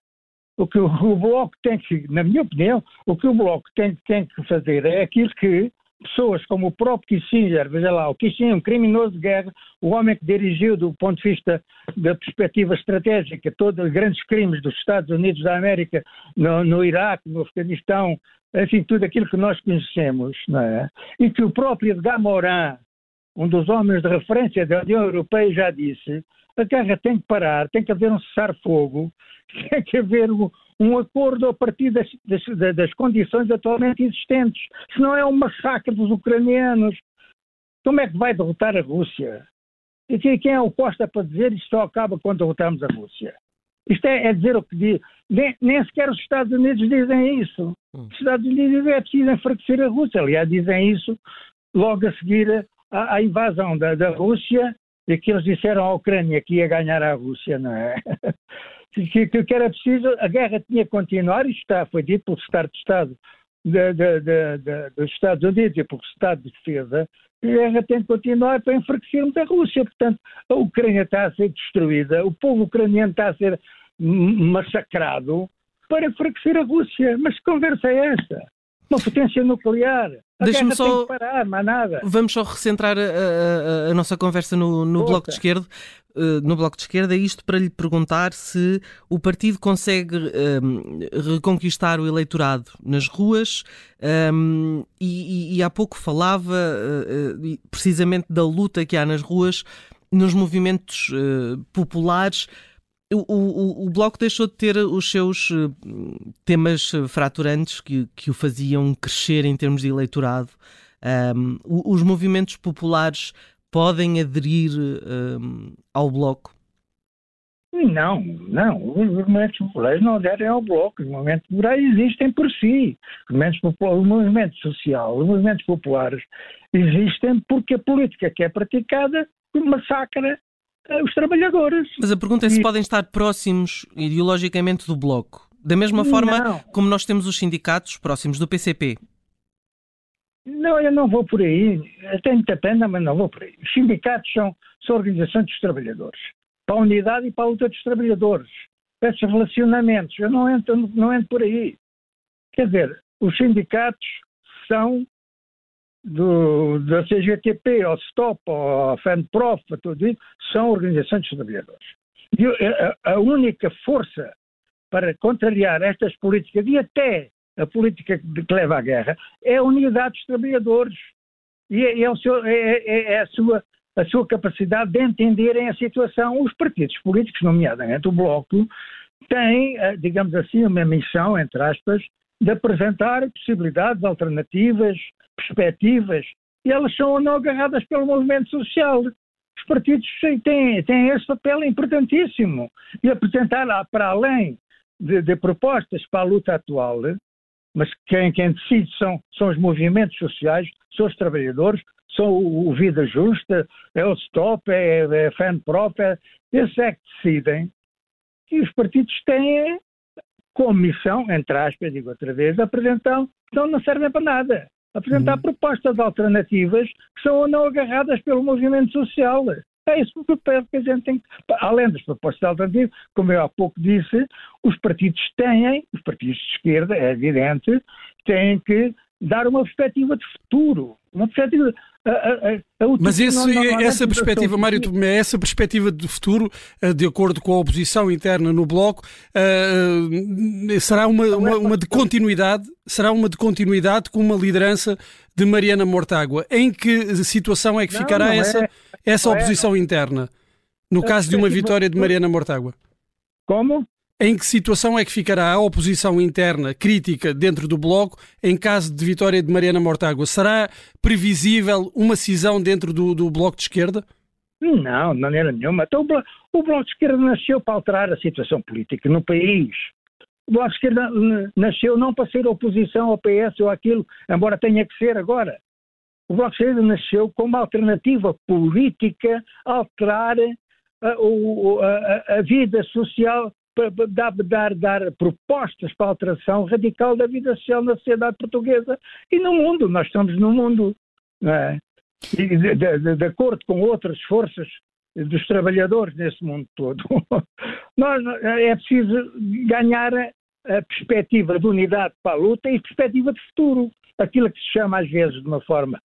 O 0.61 0.67
que 0.67 0.79
o, 0.79 1.17
Bloco 1.17 1.53
tem 1.63 1.79
que, 1.79 2.05
na 2.11 2.23
minha 2.23 2.43
opinião, 2.43 2.85
o 3.07 3.17
que 3.17 3.27
o 3.27 3.33
Bloco 3.33 3.65
tem, 3.75 3.97
tem 4.07 4.27
que 4.27 4.43
fazer 4.45 4.85
é 4.85 5.01
aquilo 5.01 5.31
que 5.31 5.73
pessoas 6.03 6.45
como 6.45 6.67
o 6.67 6.71
próprio 6.71 7.19
Kissinger, 7.19 7.71
veja 7.71 7.91
lá, 7.91 8.11
o 8.11 8.15
Kissinger, 8.15 8.57
um 8.57 8.61
criminoso 8.61 9.13
de 9.13 9.21
guerra, 9.21 9.51
o 9.81 9.91
homem 9.91 10.17
que 10.17 10.25
dirigiu 10.25 10.77
do 10.77 10.93
ponto 10.95 11.17
de 11.23 11.31
vista 11.31 11.63
da 11.97 12.15
perspectiva 12.15 12.75
estratégica 12.75 13.51
todos 13.57 13.83
os 13.83 13.91
grandes 13.91 14.23
crimes 14.27 14.61
dos 14.61 14.75
Estados 14.77 15.09
Unidos 15.09 15.43
da 15.43 15.57
América 15.57 16.05
no, 16.37 16.63
no 16.63 16.85
Iraque, 16.85 17.31
no 17.31 17.41
Afeganistão, 17.41 18.19
enfim, 18.55 18.83
tudo 18.83 19.05
aquilo 19.05 19.31
que 19.31 19.39
nós 19.39 19.59
conhecemos, 19.63 20.37
não 20.47 20.61
é? 20.61 20.91
E 21.19 21.31
que 21.31 21.43
o 21.43 21.51
próprio 21.51 21.93
Edgar 21.93 22.21
Morin, 22.21 22.77
um 23.37 23.49
dos 23.49 23.69
homens 23.69 24.03
de 24.03 24.09
referência 24.09 24.67
da 24.67 24.83
União 24.83 25.03
Europeia, 25.03 25.53
já 25.53 25.71
disse, 25.71 26.25
a 26.57 26.65
guerra 26.65 26.97
tem 26.97 27.19
que 27.19 27.27
parar, 27.27 27.69
tem 27.71 27.85
que 27.85 27.93
haver 27.93 28.13
um 28.13 28.21
cessar-fogo, 28.21 29.13
tem 29.71 29.83
que 29.83 29.99
haver 29.99 30.31
um, 30.31 30.51
um 30.79 30.99
acordo 30.99 31.49
a 31.49 31.55
partir 31.55 31.91
das, 31.91 32.09
das, 32.25 32.75
das, 32.75 32.93
condições 32.95 33.51
atualmente 33.51 34.03
existentes. 34.03 34.63
Senão 34.95 35.17
é 35.17 35.25
um 35.25 35.33
massacre 35.33 35.95
dos 35.95 36.11
ucranianos. 36.11 36.97
Como 37.85 38.01
é 38.01 38.09
que 38.09 38.19
vai 38.19 38.35
derrotar 38.35 38.77
a 38.77 38.83
Rússia? 38.83 39.47
E 40.09 40.19
quem 40.19 40.53
é 40.53 40.61
o 40.61 40.71
Costa 40.71 41.07
para 41.07 41.23
dizer 41.23 41.53
isto 41.53 41.69
só 41.69 41.83
acaba 41.83 42.19
quando 42.19 42.39
derrotarmos 42.39 42.83
a 42.83 42.89
Rússia? 42.89 43.35
Isto 43.89 44.07
é, 44.07 44.27
é 44.27 44.33
dizer 44.33 44.57
o 44.57 44.63
que 44.63 44.77
diz. 44.77 45.01
Nem, 45.29 45.57
nem, 45.61 45.85
sequer 45.85 46.11
os 46.11 46.19
Estados 46.19 46.53
Unidos 46.53 46.89
dizem 46.89 47.41
isso. 47.41 47.73
Hum. 47.95 48.09
Os 48.11 48.19
Estados 48.19 48.45
Unidos 48.45 48.71
dizem 48.71 48.85
que 48.85 48.91
é 48.91 49.01
preciso 49.01 49.31
enfraquecer 49.31 49.81
a 49.81 49.89
Rússia. 49.89 50.21
Aliás, 50.21 50.49
dizem 50.49 50.91
isso 50.91 51.19
logo 51.75 52.07
a 52.07 52.13
seguir 52.15 52.67
à 52.91 53.23
invasão 53.23 53.79
da, 53.79 53.95
da 53.95 54.11
Rússia 54.11 54.75
e 55.07 55.17
que 55.19 55.31
eles 55.31 55.45
disseram 55.45 55.85
à 55.85 55.95
Ucrânia 55.95 56.41
que 56.41 56.57
ia 56.57 56.69
ganhar 56.69 57.03
a 57.03 57.15
Rússia, 57.15 57.59
não 57.59 57.75
é? 57.75 57.95
que, 58.93 59.27
que, 59.27 59.45
que, 59.45 59.55
era 59.55 59.71
preciso, 59.71 60.09
a 60.19 60.29
guerra 60.29 60.61
tinha 60.61 60.85
que 60.85 60.91
continuar, 60.91 61.47
isto 61.47 61.61
está, 61.61 61.87
foi 61.87 62.03
dito 62.03 62.25
pelo 62.25 62.41
Secretário 62.41 62.71
de 62.71 62.79
Estado 62.79 63.17
de, 63.65 63.93
de, 63.93 64.21
de, 64.21 64.91
dos 64.97 65.11
Estados 65.13 65.45
Unidos 65.45 65.77
e 65.77 65.85
pelo 65.85 66.01
Estado 66.03 66.43
de 66.43 66.51
Defesa, 66.51 67.09
a 67.43 67.47
guerra 67.47 67.83
tem 67.83 68.01
que 68.01 68.07
continuar 68.07 68.63
para 68.63 68.75
enfraquecermos 68.75 69.37
a 69.37 69.45
Rússia. 69.45 69.85
Portanto, 69.85 70.19
a 70.49 70.55
Ucrânia 70.55 71.03
está 71.03 71.27
a 71.27 71.35
ser 71.35 71.49
destruída, 71.51 72.25
o 72.25 72.33
povo 72.33 72.65
ucraniano 72.65 73.11
está 73.11 73.29
a 73.29 73.35
ser 73.35 73.59
massacrado 73.99 75.49
para 75.89 76.07
enfraquecer 76.07 76.57
a 76.57 76.63
Rússia. 76.63 77.17
Mas 77.19 77.37
que 77.37 77.45
conversa 77.45 77.89
é 77.89 78.15
esta? 78.15 78.47
Uma 78.91 79.01
potência 79.03 79.43
nuclear. 79.43 80.11
Deixa-me 80.41 80.75
só. 80.75 81.07
Parar. 81.07 81.47
Vamos 82.03 82.33
só 82.33 82.43
recentrar 82.43 82.97
a, 82.99 83.03
a, 83.03 83.91
a 83.91 83.95
nossa 83.95 84.17
conversa 84.17 84.57
no, 84.57 84.85
no 84.85 85.05
Bloco 85.05 85.29
de 85.29 85.35
Esquerda. 85.35 85.67
Uh, 86.15 86.41
no 86.43 86.57
Bloco 86.57 86.77
de 86.77 86.83
Esquerda, 86.83 87.15
isto 87.15 87.45
para 87.45 87.57
lhe 87.57 87.71
perguntar 87.71 88.33
se 88.33 88.83
o 89.09 89.17
partido 89.17 89.61
consegue 89.61 90.17
um, 90.17 90.99
reconquistar 91.33 92.01
o 92.01 92.07
eleitorado 92.07 92.73
nas 92.85 93.07
ruas 93.07 93.63
um, 94.33 94.85
e, 95.01 95.57
e, 95.57 95.63
há 95.63 95.71
pouco 95.71 95.97
falava 95.97 96.53
uh, 96.53 97.59
precisamente 97.71 98.27
da 98.29 98.43
luta 98.43 98.85
que 98.85 98.97
há 98.97 99.07
nas 99.07 99.23
ruas 99.23 99.63
nos 100.11 100.35
movimentos 100.35 101.11
uh, 101.11 101.65
populares 101.73 102.49
o, 103.13 103.25
o, 103.29 103.87
o, 103.87 103.91
Bloco 103.91 104.19
deixou 104.19 104.47
de 104.47 104.55
ter 104.55 104.77
os 104.77 105.11
seus 105.11 105.51
uh, 105.51 105.75
temas 106.45 106.93
fraturantes 107.09 107.81
que, 107.81 108.09
que 108.15 108.31
o 108.31 108.35
faziam 108.35 108.95
crescer 108.95 109.45
em 109.45 109.57
termos 109.57 109.83
de 109.83 109.89
eleitorado. 109.89 110.51
Um, 111.35 111.59
os 111.65 112.03
movimentos 112.03 112.57
populares 112.57 113.33
podem 113.71 114.21
aderir 114.21 114.71
um, 114.73 115.73
ao 115.95 116.11
Bloco? 116.11 116.55
Não, 117.73 118.21
não. 118.21 118.77
Os 118.91 119.09
movimentos 119.09 119.59
populares 119.59 120.03
não 120.03 120.17
aderem 120.17 120.49
ao 120.49 120.61
Bloco. 120.61 121.03
Os 121.03 121.09
movimentos 121.09 121.49
populares 121.49 121.85
existem 121.93 122.33
por 122.33 122.51
si. 122.53 122.99
Os 123.29 123.35
movimentos 123.35 123.61
populares, 123.61 124.01
o 124.01 124.05
movimento 124.05 124.57
social, 124.57 125.19
os 125.19 125.27
movimentos 125.27 125.65
populares 125.65 126.23
existem 126.73 127.41
porque 127.49 127.75
a 127.75 127.79
política 127.79 128.31
que 128.31 128.43
é 128.43 128.49
praticada 128.49 129.27
massacra 129.59 130.29
eh, 130.29 130.39
os 131.03 131.15
trabalhadores. 131.15 131.89
Mas 132.01 132.11
a 132.11 132.17
pergunta 132.17 132.47
é 132.47 132.51
se 132.51 132.61
podem 132.61 132.81
estar 132.81 133.03
próximos 133.05 133.87
ideologicamente 133.97 134.87
do 134.87 134.97
Bloco. 134.97 135.49
Da 135.65 135.77
mesma 135.77 136.05
forma 136.05 136.39
não. 136.39 136.59
como 136.73 136.89
nós 136.89 137.05
temos 137.05 137.27
os 137.27 137.39
sindicatos 137.39 137.97
próximos 137.99 138.39
do 138.39 138.49
PCP. 138.49 138.97
Não, 140.47 140.81
eu 140.81 140.91
não 140.91 141.07
vou 141.07 141.25
por 141.25 141.41
aí. 141.41 141.81
Eu 142.13 142.21
tenho 142.23 142.37
muita 142.37 142.57
pena, 142.57 142.89
mas 142.89 143.03
não 143.03 143.17
vou 143.17 143.29
por 143.29 143.43
aí. 143.43 143.55
Os 143.63 143.73
sindicatos 143.73 144.33
são, 144.33 144.57
são 144.87 144.97
organizações 144.97 145.47
dos 145.47 145.61
trabalhadores. 145.61 146.21
Para 146.67 146.77
a 146.77 146.81
unidade 146.81 147.27
e 147.27 147.31
para 147.31 147.45
a 147.45 147.49
luta 147.49 147.69
dos 147.69 147.83
trabalhadores. 147.83 148.51
Esses 149.03 149.21
relacionamentos. 149.21 150.19
Eu 150.19 150.31
não 150.31 150.49
entro, 150.49 150.77
não 150.95 151.13
entro 151.13 151.29
por 151.29 151.43
aí. 151.43 151.77
Quer 152.53 152.67
dizer, 152.67 153.03
os 153.21 153.37
sindicatos 153.37 154.07
são 154.67 155.07
do, 156.05 156.79
da 156.81 157.05
CGTP, 157.05 157.83
ao 157.83 157.99
STOP, 157.99 158.41
ao 158.47 158.97
FENPROF, 158.99 159.63
tudo 159.83 160.09
isso, 160.09 160.21
são 160.53 160.71
organizações 160.71 161.23
de 161.23 161.37
trabalhadores. 161.37 161.87
E 162.39 162.47
a, 162.47 162.97
a 163.05 163.19
única 163.19 163.71
força 163.85 164.33
para 164.91 165.15
contrariar 165.19 165.83
estas 165.83 166.17
políticas 166.17 166.67
e 166.67 166.79
até 166.79 167.29
a 167.57 167.67
política 167.67 168.19
que 168.19 168.55
leva 168.55 168.79
à 168.79 168.81
guerra 168.81 169.17
é 169.45 169.57
a 169.57 169.63
unidade 169.63 170.15
dos 170.15 170.27
trabalhadores 170.27 170.99
e 171.71 171.85
é, 171.85 172.03
é, 172.03 172.17
seu, 172.17 172.45
é, 172.45 172.53
é, 172.53 173.13
é 173.13 173.21
a, 173.21 173.27
sua, 173.27 173.63
a 173.97 174.05
sua 174.07 174.27
capacidade 174.27 174.91
de 174.91 175.01
entenderem 175.01 175.69
a 175.69 175.75
situação. 175.75 176.41
Os 176.43 176.53
partidos 176.55 176.99
políticos, 177.03 177.41
nomeadamente 177.43 178.09
o 178.09 178.13
Bloco, 178.13 178.67
têm, 179.29 179.79
eh, 179.79 179.97
digamos 179.97 180.35
assim, 180.35 180.65
uma 180.65 180.85
missão, 180.85 181.39
entre 181.39 181.63
aspas, 181.63 182.03
de 182.41 182.51
apresentar 182.51 183.29
possibilidades 183.31 184.03
alternativas, 184.03 184.97
perspectivas, 185.37 186.25
e 186.65 186.73
elas 186.73 186.95
são 186.97 187.11
ou 187.11 187.21
não 187.21 187.35
agarradas 187.35 187.85
pelo 187.87 188.07
movimento 188.07 188.49
social. 188.51 189.03
Os 189.03 189.65
partidos 189.67 190.07
têm, 190.43 190.83
têm 190.83 191.09
esse 191.09 191.27
papel 191.27 191.65
importantíssimo 191.65 192.71
e 193.03 193.11
apresentar 193.11 193.67
para 193.91 194.07
além 194.09 194.59
de, 194.99 195.23
de, 195.23 195.37
propostas 195.37 196.07
para 196.11 196.21
a 196.21 196.25
luta 196.25 196.55
atual, 196.55 197.01
mas 197.75 197.89
quem, 198.07 198.33
quem 198.33 198.53
decide 198.53 198.91
são, 198.97 199.21
são 199.37 199.49
os 199.49 199.59
movimentos 199.59 200.17
sociais, 200.17 200.69
são 200.97 201.07
os 201.07 201.17
trabalhadores, 201.17 201.81
são 202.17 202.31
o, 202.31 202.69
o 202.69 202.75
Vida 202.75 203.07
Justa, 203.07 203.67
é 203.95 204.05
o 204.05 204.15
Stop, 204.15 204.71
é, 204.71 205.01
é 205.07 205.27
a 205.29 205.33
FENPROP, 205.33 206.01
é, 206.01 206.19
esses 206.53 206.77
é 206.79 206.93
que 206.93 207.01
decidem. 207.23 207.71
E 208.51 208.61
os 208.61 208.73
partidos 208.73 209.15
têm 209.25 209.79
como 210.55 210.75
missão, 210.75 211.27
entre 211.31 211.57
aspas, 211.57 211.93
digo 211.93 212.11
outra 212.11 212.33
vez, 212.33 212.59
apresentar, 212.59 213.25
então 213.49 213.67
não 213.67 213.81
servem 213.81 214.11
para 214.11 214.21
nada. 214.21 214.67
Apresentar 214.95 215.37
uhum. 215.37 215.43
propostas 215.43 215.99
alternativas 215.99 216.89
que 216.89 217.23
são 217.23 217.37
ou 217.37 217.49
não 217.49 217.65
agarradas 217.65 218.21
pelo 218.23 218.43
movimento 218.43 218.91
social. 218.91 219.45
É 219.89 220.01
isso 220.01 220.13
que 220.25 220.77
a 220.77 220.81
gente 220.81 221.05
tem. 221.05 221.23
Além 221.61 221.91
das 221.91 222.03
propostas 222.03 222.43
alternativas, 222.43 222.91
como 223.15 223.33
eu 223.33 223.43
há 223.43 223.49
pouco 223.49 223.81
disse, 223.81 224.27
os 224.65 224.77
partidos 224.79 225.21
têm, 225.37 225.85
os 225.93 226.03
partidos 226.03 226.37
de 226.37 226.55
esquerda, 226.55 226.97
é 226.97 227.13
evidente, 227.13 227.81
têm 228.25 228.59
que 228.59 228.93
dar 229.21 229.47
uma 229.47 229.63
perspectiva 229.63 230.17
de 230.17 230.25
futuro, 230.33 230.97
uma 231.13 231.27
perspectiva 231.27 231.73
a, 232.03 232.11
a, 232.11 232.55
a 232.85 232.99
Mas 232.99 233.21
esse, 233.21 233.37
não, 233.37 233.47
não, 233.47 233.81
essa 233.81 234.07
perspectiva, 234.07 234.57
Mário 234.57 234.81
Tomé, 234.81 235.17
essa 235.17 235.39
perspectiva 235.39 235.93
de 235.93 236.09
futuro, 236.09 236.51
eh, 236.81 236.95
de 236.95 237.05
acordo 237.05 237.43
com 237.43 237.53
a 237.53 237.59
oposição 237.59 238.11
interna 238.11 238.53
no 238.55 238.65
Bloco, 238.65 239.03
uh, 239.37 240.81
será 240.81 241.07
uma, 241.07 241.27
uma, 241.37 241.57
uma, 241.59 241.77
de 241.77 241.87
continuidade, 241.87 242.65
será 242.87 243.13
uma 243.13 243.29
de 243.29 243.37
continuidade 243.37 244.09
com 244.09 244.21
uma 244.21 244.35
liderança 244.35 244.97
de 245.37 245.45
Mariana 245.45 245.85
Mortágua. 245.85 246.47
Em 246.51 246.73
que 246.73 247.17
situação 247.23 247.79
é 247.79 247.87
que 247.87 247.95
ficará 247.95 248.35
essa, 248.35 248.65
é, 248.65 248.71
essa 249.05 249.29
é, 249.29 249.33
oposição 249.33 249.77
é, 249.77 249.79
interna? 249.79 250.29
No 250.91 251.03
caso 251.03 251.29
de 251.29 251.37
uma 251.37 251.51
vitória 251.51 251.89
de 251.89 251.99
Mariana 251.99 252.29
Mortágua? 252.29 252.75
Como? 253.47 253.87
Em 254.23 254.37
que 254.37 254.45
situação 254.45 254.99
é 254.99 255.05
que 255.05 255.11
ficará 255.11 255.51
a 255.51 255.59
oposição 255.59 256.21
interna 256.21 256.75
crítica 256.75 257.33
dentro 257.33 257.67
do 257.67 257.79
Bloco 257.79 258.19
em 258.43 258.55
caso 258.55 258.95
de 258.95 259.03
vitória 259.03 259.43
de 259.43 259.51
Mariana 259.51 259.81
Mortágua? 259.81 260.27
Será 260.27 260.69
previsível 261.01 261.91
uma 261.97 262.15
cisão 262.17 262.63
dentro 262.63 262.93
do, 262.93 263.15
do 263.15 263.31
Bloco 263.31 263.57
de 263.57 263.63
Esquerda? 263.63 264.05
Não, 264.61 265.15
de 265.15 265.21
maneira 265.23 265.51
nenhuma. 265.51 265.85
Então, 265.85 266.03
o, 266.03 266.05
bloco, 266.05 266.29
o 266.53 266.63
Bloco 266.63 266.85
de 266.85 266.91
Esquerda 266.91 267.17
nasceu 267.17 267.63
para 267.63 267.73
alterar 267.73 268.13
a 268.13 268.19
situação 268.19 268.61
política 268.61 269.09
no 269.09 269.25
país. 269.25 269.75
O 270.47 270.53
Bloco 270.53 270.69
de 270.69 270.75
Esquerda 270.75 271.11
nasceu 271.57 271.97
não 271.97 272.13
para 272.13 272.31
ser 272.31 272.47
oposição 272.47 273.09
ao 273.09 273.17
PS 273.17 273.59
ou 273.61 273.71
aquilo, 273.71 274.07
embora 274.31 274.59
tenha 274.59 274.85
que 274.85 274.95
ser 274.99 275.17
agora. 275.17 275.59
O 276.29 276.35
Bloco 276.35 276.51
de 276.51 276.57
Esquerda 276.57 276.83
nasceu 276.83 277.33
como 277.35 277.57
alternativa 277.57 278.37
política 278.47 279.43
a 279.65 279.77
alterar 279.77 280.37
a, 281.03 281.09
a, 281.09 282.35
a, 282.37 282.43
vida 282.43 282.83
social 282.85 283.51
dar, 284.09 284.33
dar, 284.33 284.75
dar 284.75 285.13
propostas 285.13 285.93
para 285.95 286.07
a 286.07 286.11
alteração 286.11 286.65
radical 286.65 287.17
da 287.17 287.27
vida 287.27 287.55
social 287.57 287.83
na 287.83 287.97
sociedade 287.97 288.37
portuguesa 288.39 288.99
e 289.31 289.39
no 289.39 289.55
mundo. 289.55 289.89
Nós 289.89 290.07
estamos 290.07 290.39
no 290.39 290.53
mundo. 290.53 290.95
É? 291.43 291.79
E 292.39 292.47
de, 292.47 292.75
de, 292.75 293.17
de, 293.17 293.25
acordo 293.25 293.65
com 293.67 293.81
outras 293.81 294.21
forças 294.23 294.69
dos 295.17 295.47
trabalhadores 295.47 296.15
nesse 296.15 296.45
mundo 296.45 296.67
todo. 296.77 297.03
Nós, 297.97 298.23
é 298.43 298.77
preciso 298.77 299.33
ganhar 299.67 300.13
a 300.15 300.83
perspectiva 300.83 301.59
de 301.59 301.67
unidade 301.67 302.15
para 302.23 302.37
a 302.37 302.39
luta 302.39 302.71
e 302.71 302.81
perspectiva 302.81 303.33
de 303.33 303.41
futuro. 303.49 303.91
Aquilo 304.19 304.51
que 304.51 304.61
se 304.61 304.73
chama 304.73 305.01
às 305.01 305.11
vezes 305.11 305.41
de 305.41 305.49
uma 305.49 305.63
forma 305.63 305.99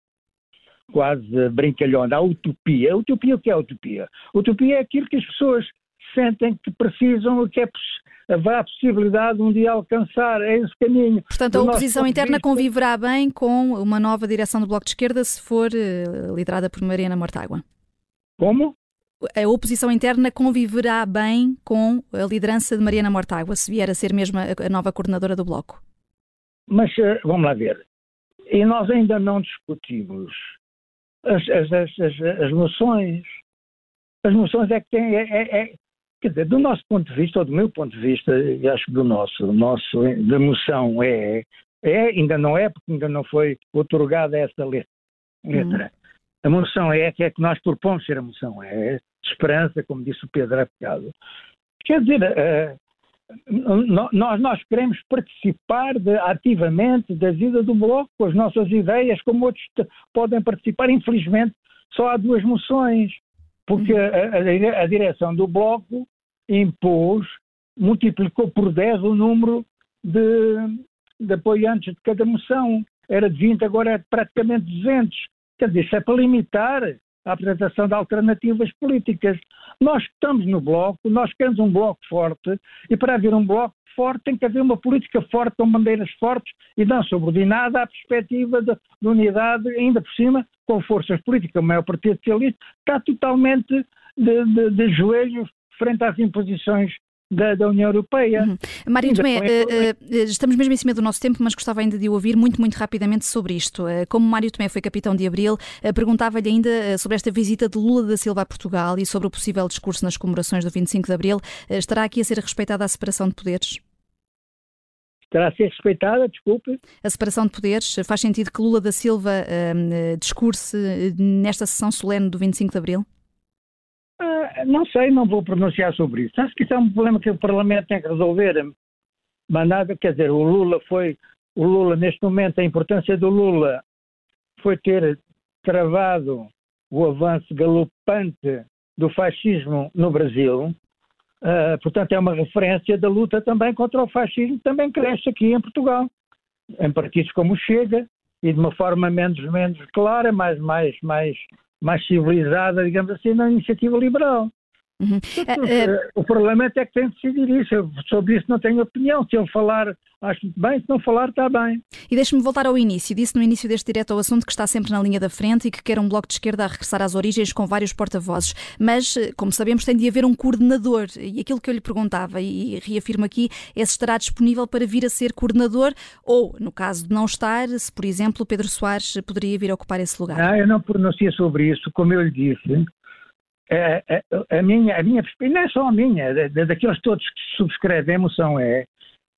quase 0.92 1.48
brincalhona, 1.50 2.16
a 2.16 2.20
utopia. 2.20 2.92
A 2.92 2.96
utopia 2.96 3.34
o 3.34 3.40
que 3.40 3.50
é 3.50 3.52
a 3.52 3.58
utopia? 3.58 4.08
A 4.34 4.38
utopia 4.38 4.76
é 4.76 4.80
aquilo 4.80 5.08
que 5.08 5.16
as 5.16 5.26
pessoas 5.26 5.66
sentem 6.14 6.58
que 6.62 6.70
precisam, 6.70 7.46
que 7.48 7.60
é, 7.60 7.68
haverá 8.28 8.60
a 8.60 8.64
possibilidade 8.64 9.38
de 9.38 9.42
um 9.42 9.52
dia 9.52 9.72
alcançar 9.72 10.40
é 10.42 10.58
esse 10.58 10.72
caminho. 10.78 11.22
Portanto, 11.22 11.56
a 11.56 11.62
oposição 11.62 12.06
interna 12.06 12.36
vista... 12.36 12.48
conviverá 12.48 12.96
bem 12.96 13.30
com 13.30 13.72
uma 13.74 14.00
nova 14.00 14.26
direção 14.26 14.60
do 14.60 14.66
Bloco 14.66 14.84
de 14.84 14.90
Esquerda 14.90 15.22
se 15.24 15.40
for 15.42 15.68
uh, 15.72 16.34
liderada 16.34 16.70
por 16.70 16.82
Mariana 16.82 17.16
Mortágua? 17.16 17.62
Como? 18.38 18.74
A 19.34 19.48
oposição 19.48 19.90
interna 19.90 20.30
conviverá 20.30 21.06
bem 21.06 21.56
com 21.64 22.02
a 22.12 22.26
liderança 22.26 22.76
de 22.76 22.82
Mariana 22.82 23.10
Mortágua, 23.10 23.56
se 23.56 23.70
vier 23.70 23.88
a 23.88 23.94
ser 23.94 24.12
mesmo 24.12 24.38
a 24.38 24.68
nova 24.68 24.92
coordenadora 24.92 25.36
do 25.36 25.44
Bloco? 25.44 25.82
Mas 26.68 26.90
uh, 26.98 27.20
vamos 27.24 27.44
lá 27.44 27.54
ver. 27.54 27.86
E 28.46 28.64
nós 28.64 28.90
ainda 28.90 29.18
não 29.18 29.40
discutimos 29.40 30.32
as, 31.24 31.48
as, 31.48 31.72
as, 31.72 31.90
as, 32.00 32.40
as 32.42 32.52
moções. 32.52 33.22
As 34.24 34.32
moções 34.32 34.70
é 34.70 34.80
que 34.80 34.86
têm, 34.90 35.16
é, 35.16 35.22
é, 35.22 35.62
é 35.62 35.74
Quer 36.24 36.30
dizer, 36.30 36.46
do 36.46 36.58
nosso 36.58 36.82
ponto 36.88 37.06
de 37.12 37.20
vista, 37.20 37.40
ou 37.40 37.44
do 37.44 37.52
meu 37.52 37.68
ponto 37.68 37.94
de 37.94 38.00
vista, 38.00 38.34
e 38.34 38.66
acho 38.66 38.86
que 38.86 38.92
do 38.92 39.04
nosso, 39.04 39.52
nosso 39.52 40.02
da 40.26 40.38
moção 40.38 41.02
é, 41.02 41.42
é, 41.82 42.06
ainda 42.06 42.38
não 42.38 42.56
é, 42.56 42.70
porque 42.70 42.92
ainda 42.92 43.10
não 43.10 43.22
foi 43.24 43.58
otorgada 43.74 44.38
essa 44.38 44.64
letra. 44.64 44.88
Uhum. 45.44 45.86
A 46.42 46.48
moção 46.48 46.90
é 46.90 47.12
que 47.12 47.24
é 47.24 47.30
que 47.30 47.42
nós 47.42 47.60
propomos 47.60 48.06
ser 48.06 48.16
a 48.16 48.22
moção 48.22 48.62
é, 48.62 48.98
esperança, 49.22 49.82
como 49.82 50.02
disse 50.02 50.24
o 50.24 50.28
Pedro 50.30 50.62
há 50.62 50.64
bocado. 50.64 51.12
Quer 51.84 52.00
dizer, 52.00 52.22
uh, 52.22 53.84
nós, 54.10 54.40
nós 54.40 54.64
queremos 54.64 54.98
participar 55.06 55.98
de, 55.98 56.16
ativamente 56.20 57.14
da 57.14 57.32
vida 57.32 57.62
do 57.62 57.74
Bloco, 57.74 58.08
com 58.16 58.24
as 58.24 58.34
nossas 58.34 58.70
ideias, 58.70 59.20
como 59.24 59.44
outros 59.44 59.62
podem 60.14 60.40
participar. 60.42 60.88
Infelizmente, 60.88 61.54
só 61.92 62.08
há 62.08 62.16
duas 62.16 62.42
moções, 62.42 63.12
porque 63.66 63.92
uhum. 63.92 64.72
a, 64.72 64.78
a, 64.78 64.82
a 64.84 64.86
direção 64.86 65.36
do 65.36 65.46
Bloco 65.46 66.08
impôs, 66.48 67.26
multiplicou 67.78 68.50
por 68.50 68.72
10 68.72 69.02
o 69.02 69.14
número 69.14 69.64
de, 70.02 70.56
de 71.20 71.34
apoiantes 71.34 71.94
de 71.94 72.00
cada 72.02 72.24
moção. 72.24 72.84
Era 73.08 73.28
de 73.28 73.36
20, 73.36 73.64
agora 73.64 73.92
é 73.92 73.98
praticamente 74.10 74.64
200. 74.64 75.16
Quer 75.58 75.68
dizer, 75.68 75.84
isso 75.84 75.96
é 75.96 76.00
para 76.00 76.14
limitar 76.14 76.82
a 77.24 77.32
apresentação 77.32 77.88
de 77.88 77.94
alternativas 77.94 78.70
políticas. 78.78 79.38
Nós 79.80 80.02
estamos 80.04 80.46
no 80.46 80.60
bloco, 80.60 81.08
nós 81.08 81.32
queremos 81.34 81.58
um 81.58 81.70
bloco 81.70 82.00
forte, 82.08 82.58
e 82.90 82.96
para 82.96 83.14
haver 83.14 83.34
um 83.34 83.46
bloco 83.46 83.74
forte 83.94 84.24
tem 84.24 84.36
que 84.36 84.44
haver 84.44 84.60
uma 84.60 84.76
política 84.76 85.22
forte 85.30 85.54
com 85.56 85.70
bandeiras 85.70 86.10
fortes 86.18 86.52
e 86.76 86.84
não 86.84 87.02
subordinada 87.04 87.82
à 87.82 87.86
perspectiva 87.86 88.60
de, 88.60 88.74
de 88.74 89.08
unidade, 89.08 89.68
ainda 89.70 90.02
por 90.02 90.10
cima, 90.12 90.46
com 90.66 90.80
forças 90.82 91.20
políticas. 91.22 91.62
O 91.62 91.66
maior 91.66 91.82
Partido 91.82 92.16
Socialista 92.16 92.58
está 92.80 93.00
totalmente 93.00 93.86
de, 94.16 94.44
de, 94.44 94.70
de 94.70 94.88
joelhos 94.92 95.48
frente 95.78 96.02
às 96.04 96.18
imposições 96.18 96.92
da, 97.30 97.54
da, 97.54 97.68
União 97.68 97.88
Europeia. 97.88 98.42
Uhum. 98.42 98.56
Mário 98.86 99.14
Tomé, 99.14 99.38
uh, 99.38 99.40
uh, 99.40 100.16
estamos 100.24 100.56
mesmo 100.56 100.72
em 100.72 100.76
cima 100.76 100.94
do 100.94 101.02
nosso 101.02 101.20
tempo, 101.20 101.42
mas 101.42 101.54
gostava 101.54 101.80
ainda 101.80 101.98
de 101.98 102.08
ouvir 102.08 102.36
muito, 102.36 102.60
muito 102.60 102.74
rapidamente 102.76 103.24
sobre 103.24 103.54
isto. 103.54 103.84
Uh, 103.84 104.06
como 104.08 104.26
Mário 104.26 104.50
Tomé 104.50 104.68
foi 104.68 104.80
capitão 104.80 105.14
de 105.16 105.26
Abril, 105.26 105.56
perguntava-lhe 105.94 106.48
ainda 106.48 106.98
sobre 106.98 107.16
esta 107.16 107.30
visita 107.30 107.68
de 107.68 107.78
Lula 107.78 108.04
da 108.04 108.16
Silva 108.16 108.42
a 108.42 108.46
Portugal 108.46 108.98
e 108.98 109.06
sobre 109.06 109.26
o 109.26 109.30
possível 109.30 109.66
discurso 109.66 110.04
nas 110.04 110.16
comemorações 110.16 110.64
do 110.64 110.70
25 110.70 111.06
de 111.06 111.12
Abril. 111.12 111.40
estará 111.68 112.04
aqui 112.04 112.20
a 112.20 112.24
ser 112.24 112.38
respeitada 112.38 112.84
a 112.84 112.88
separação 112.88 113.28
de 113.28 113.34
poderes? 113.34 113.80
Estará 115.24 115.48
a 115.48 115.52
ser 115.52 115.64
respeitada, 115.64 116.28
desculpe. 116.28 116.78
A 117.02 117.10
separação 117.10 117.46
de 117.46 117.50
poderes. 117.50 117.96
Faz 118.06 118.20
sentido 118.20 118.52
que 118.52 118.62
Lula 118.62 118.80
da 118.80 118.92
Silva 118.92 119.44
discurse 120.20 120.76
nesta 121.18 121.66
sessão 121.66 121.90
solene 121.90 122.30
do 122.30 122.38
25 122.38 122.70
de 122.70 122.78
Abril? 122.78 123.06
Ah, 124.18 124.64
não 124.66 124.86
sei, 124.86 125.10
não 125.10 125.26
vou 125.26 125.42
pronunciar 125.42 125.94
sobre 125.94 126.22
isso. 126.22 126.40
Acho 126.40 126.54
que 126.54 126.64
isso 126.64 126.74
é 126.74 126.78
um 126.78 126.90
problema 126.90 127.20
que 127.20 127.30
o 127.30 127.38
Parlamento 127.38 127.88
tem 127.88 128.00
que 128.00 128.08
resolver. 128.08 128.54
Mas 129.48 129.68
nada, 129.68 129.96
quer 129.96 130.12
dizer, 130.12 130.30
o 130.30 130.42
Lula 130.42 130.80
foi, 130.88 131.18
o 131.54 131.64
Lula, 131.64 131.96
neste 131.96 132.22
momento, 132.22 132.58
a 132.58 132.64
importância 132.64 133.16
do 133.16 133.28
Lula 133.28 133.82
foi 134.62 134.76
ter 134.78 135.18
travado 135.62 136.46
o 136.90 137.06
avanço 137.06 137.52
galopante 137.54 138.64
do 138.96 139.08
fascismo 139.10 139.90
no 139.94 140.10
Brasil. 140.10 140.74
Uh, 141.42 141.76
portanto, 141.82 142.12
é 142.12 142.18
uma 142.18 142.34
referência 142.34 142.96
da 142.96 143.08
luta 143.08 143.40
também 143.42 143.74
contra 143.74 144.02
o 144.02 144.08
fascismo, 144.08 144.58
também 144.60 144.90
cresce 144.90 145.28
aqui 145.28 145.52
em 145.52 145.60
Portugal, 145.60 146.08
em 146.80 146.90
partidos 146.90 147.30
como 147.32 147.56
Chega, 147.56 148.08
e 148.42 148.52
de 148.52 148.58
uma 148.58 148.72
forma 148.72 149.10
menos, 149.10 149.38
menos 149.50 149.78
clara, 149.92 150.32
mais, 150.32 150.58
mais, 150.58 150.96
mais 151.02 151.36
mais 151.84 152.04
civilizada, 152.06 152.82
digamos 152.82 153.10
assim, 153.10 153.34
na 153.34 153.50
iniciativa 153.50 153.98
liberal. 153.98 154.48
Uhum. 155.00 155.18
É, 155.46 155.84
é... 155.84 156.08
O 156.14 156.24
Parlamento 156.24 156.78
é 156.78 156.86
que 156.86 156.92
tem 156.92 157.08
de 157.08 157.14
decidir 157.14 157.60
isso. 157.60 157.74
Eu, 157.74 157.90
sobre 158.08 158.36
isso 158.36 158.46
não 158.48 158.58
tenho 158.58 158.80
opinião. 158.80 159.26
Se 159.28 159.36
ele 159.36 159.48
falar, 159.50 159.88
acho 160.22 160.40
muito 160.44 160.60
bem. 160.60 160.80
Se 160.80 160.86
não 160.88 161.00
falar, 161.00 161.28
está 161.28 161.48
bem. 161.48 161.82
E 162.10 162.14
deixe-me 162.14 162.42
voltar 162.42 162.66
ao 162.66 162.78
início. 162.78 163.14
Disse 163.14 163.34
no 163.34 163.42
início 163.42 163.68
deste 163.68 163.92
direto 163.92 164.12
ao 164.12 164.18
assunto 164.18 164.46
que 164.46 164.52
está 164.52 164.66
sempre 164.66 164.92
na 164.92 165.02
linha 165.02 165.18
da 165.18 165.28
frente 165.28 165.68
e 165.68 165.70
que 165.70 165.82
quer 165.82 165.98
um 165.98 166.08
bloco 166.08 166.28
de 166.28 166.34
esquerda 166.34 166.64
a 166.64 166.68
regressar 166.68 167.02
às 167.02 167.14
origens 167.14 167.52
com 167.52 167.66
vários 167.66 167.92
porta-vozes. 167.92 168.54
Mas, 168.78 169.16
como 169.36 169.50
sabemos, 169.52 169.84
tem 169.84 169.96
de 169.96 170.08
haver 170.08 170.24
um 170.24 170.34
coordenador. 170.34 171.06
E 171.18 171.40
aquilo 171.40 171.60
que 171.60 171.68
eu 171.68 171.74
lhe 171.74 171.80
perguntava, 171.80 172.40
e 172.40 172.78
reafirmo 172.80 173.24
aqui, 173.24 173.48
é 173.76 173.84
se 173.84 173.92
estará 173.92 174.16
disponível 174.16 174.66
para 174.66 174.86
vir 174.86 175.04
a 175.04 175.10
ser 175.10 175.32
coordenador 175.32 175.92
ou, 176.24 176.54
no 176.60 176.70
caso 176.70 177.08
de 177.08 177.14
não 177.14 177.24
estar, 177.24 177.68
se, 177.68 177.92
por 177.92 178.04
exemplo, 178.04 178.46
Pedro 178.46 178.68
Soares 178.68 179.20
poderia 179.26 179.58
vir 179.58 179.70
a 179.70 179.74
ocupar 179.74 180.00
esse 180.00 180.20
lugar. 180.20 180.40
Ah, 180.40 180.58
eu 180.58 180.66
não 180.66 180.80
pronuncio 180.80 181.32
sobre 181.32 181.70
isso. 181.72 181.90
Como 181.92 182.12
eu 182.12 182.22
lhe 182.22 182.30
disse, 182.30 182.86
a, 183.70 183.96
a, 183.96 184.58
a, 184.58 184.62
minha, 184.62 184.96
a 184.98 185.02
minha 185.02 185.22
não 185.40 185.60
é 185.60 185.68
só 185.68 185.88
a 185.88 185.92
minha, 185.92 186.34
daqueles 186.50 187.00
todos 187.00 187.24
que 187.24 187.56
subscrevem 187.56 188.16
a 188.16 188.18
moção 188.18 188.58
é, 188.58 188.84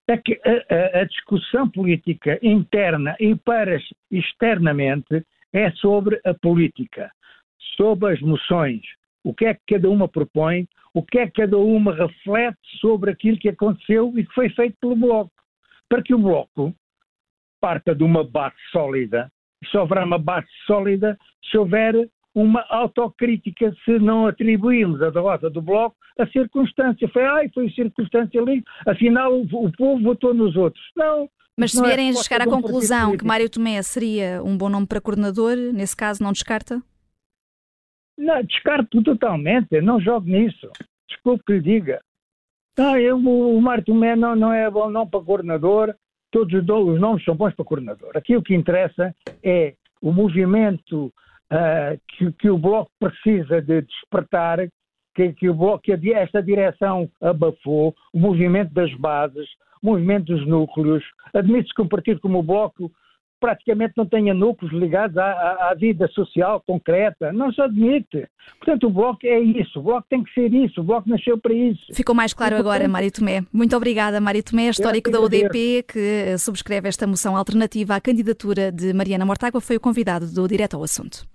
é 0.09 0.17
que 0.17 0.41
a, 0.45 1.01
a, 1.01 1.05
discussão 1.05 1.69
política 1.69 2.39
interna 2.43 3.17
e 3.19 3.35
para 3.35 3.79
externamente 4.11 5.25
é 5.53 5.71
sobre 5.73 6.21
a 6.25 6.35
política, 6.35 7.11
sobre 7.77 8.13
as 8.13 8.21
moções, 8.21 8.83
o 9.25 9.35
que 9.35 9.47
é 9.47 9.55
que 9.55 9.75
cada 9.75 9.89
uma 9.91 10.09
propõe, 10.09 10.69
o 10.95 11.03
que 11.03 11.19
é 11.19 11.27
que 11.27 11.43
cada 11.43 11.59
uma 11.59 11.95
reflete 11.95 12.59
sobre 12.81 13.11
aquilo 13.11 13.39
que 13.39 13.49
aconteceu 13.49 14.13
e 14.17 14.25
que 14.25 14.35
foi 14.35 14.49
feito 14.51 14.77
pelo 14.81 14.97
Bloco. 14.97 15.33
Para 15.89 16.03
que 16.03 16.15
o 16.15 16.19
Bloco 16.19 16.75
parta 17.61 17.95
de 17.95 18.05
uma 18.05 18.23
base 18.23 18.57
sólida, 18.71 19.31
só 19.67 19.83
haverá 19.83 20.05
uma 20.05 20.19
base 20.19 20.47
sólida 20.67 21.19
se 21.51 21.59
houver 21.59 22.09
uma 22.37 22.67
autocrítica 22.69 23.75
se 23.83 23.99
não 23.99 24.27
atribuímos 24.27 25.01
a 25.01 25.09
derrota 25.09 25.49
do 25.49 25.63
Bloco 25.63 25.97
a 26.19 26.27
circunstância. 26.27 27.09
Foi, 27.09 27.25
ai, 27.25 27.49
foi 27.55 27.71
circunstância 27.71 28.39
ali, 28.39 28.63
afinal 28.87 29.33
o, 29.33 29.45
o 29.45 29.73
povo 29.73 30.03
votou 30.03 30.35
nos 30.35 30.55
outros. 30.55 30.85
Não. 30.95 31.31
Mas 31.59 31.73
se 31.73 31.81
é 31.81 31.83
vierem 31.83 32.09
é 32.09 32.11
a 32.11 32.15
chegar 32.15 32.43
à 32.43 32.45
conclusão 32.45 33.17
que 33.17 33.25
Mário 33.25 33.49
Tomé 33.49 33.81
seria 33.83 34.43
um 34.45 34.57
bom 34.57 34.69
nome 34.69 34.87
para 34.87 35.01
coordenador, 35.01 35.57
nesse 35.57 35.97
caso 35.97 36.23
não 36.23 36.31
descarta? 36.31 36.83
Não, 38.19 38.43
descarto 38.43 39.03
totalmente, 39.03 39.81
não 39.81 39.99
jogo 39.99 40.29
nisso. 40.29 40.71
Desculpe 41.09 41.43
que 41.47 41.53
lhe 41.55 41.61
diga. 41.63 42.01
Não, 42.77 42.99
eu, 42.99 43.17
o 43.17 43.61
Mário 43.63 43.85
Tomé 43.85 44.15
não, 44.15 44.37
não 44.37 44.53
é 44.53 44.71
bom 44.71 44.91
nome 44.91 45.11
para 45.11 45.25
coordenador, 45.25 45.95
todos 46.31 46.53
os 46.53 47.01
nomes 47.01 47.25
são 47.25 47.35
bons 47.35 47.55
para 47.55 47.65
coordenador. 47.65 48.11
Aqui 48.15 48.37
o 48.37 48.43
que 48.43 48.55
interessa 48.55 49.15
é 49.43 49.75
o 50.03 50.13
movimento 50.13 51.11
uh, 51.53 52.01
que, 52.09 52.33
que, 52.33 52.51
o 52.51 52.59
Bloco 52.59 52.91
precisa 52.99 53.61
de 53.61 53.83
despertar, 53.83 54.59
que, 55.15 55.33
que, 55.33 55.49
o 55.49 55.55
bloco, 55.55 55.83
que 55.83 56.13
esta 56.13 56.43
direção 56.43 57.11
abafou, 57.23 57.95
o 58.13 58.19
movimento 58.19 58.73
das 58.75 58.93
bases, 58.95 59.49
o 59.83 59.87
movimento 59.87 60.27
dos 60.27 60.47
núcleos. 60.47 61.03
Admite-se 61.33 61.75
que 61.75 61.83
um 61.83 61.89
partido 61.89 62.21
como 62.21 62.39
o 62.39 62.43
Bloco 62.43 62.91
praticamente 63.41 63.95
não 63.97 64.07
tenha 64.07 64.33
núcleos 64.35 64.73
ligados 64.73 65.17
à, 65.17 65.25
à, 65.25 65.71
à, 65.71 65.75
vida 65.75 66.09
social 66.09 66.63
concreta. 66.67 67.33
Não 67.33 67.53
se 67.53 67.61
admite. 67.61 68.27
Portanto, 68.59 68.87
o 68.87 68.91
Bloco 68.91 69.27
é 69.27 69.39
isso. 69.39 69.79
O 69.79 69.83
Bloco 69.83 70.07
tem 70.09 70.23
que 70.23 70.33
ser 70.33 70.53
isso. 70.53 70.81
O 70.81 70.85
Bloco 70.85 71.09
nasceu 71.09 71.39
para 71.39 71.53
isso. 71.53 71.83
Ficou 71.93 72.15
mais 72.15 72.33
claro 72.33 72.57
agora, 72.57 72.89
Mário 72.89 73.13
Tomé. 73.13 73.43
Muito 73.53 73.77
obrigada, 73.77 74.21
Mário 74.21 74.43
Tomé, 74.43 74.69
histórico 74.69 75.11
da 75.11 75.21
UDP, 75.21 75.85
que 75.87 76.39
subscreve 76.39 76.89
esta 76.89 77.07
moção 77.07 77.37
alternativa 77.37 77.95
à 77.95 78.01
candidatura 78.01 78.73
de 78.73 78.93
Mariana 78.93 79.25
Mortágua, 79.25 79.61
foi 79.61 79.77
o 79.77 79.81
convidado 79.81 80.27
do 80.27 80.47
Direto 80.49 80.77
ao 80.77 80.83
Assunto. 80.83 81.27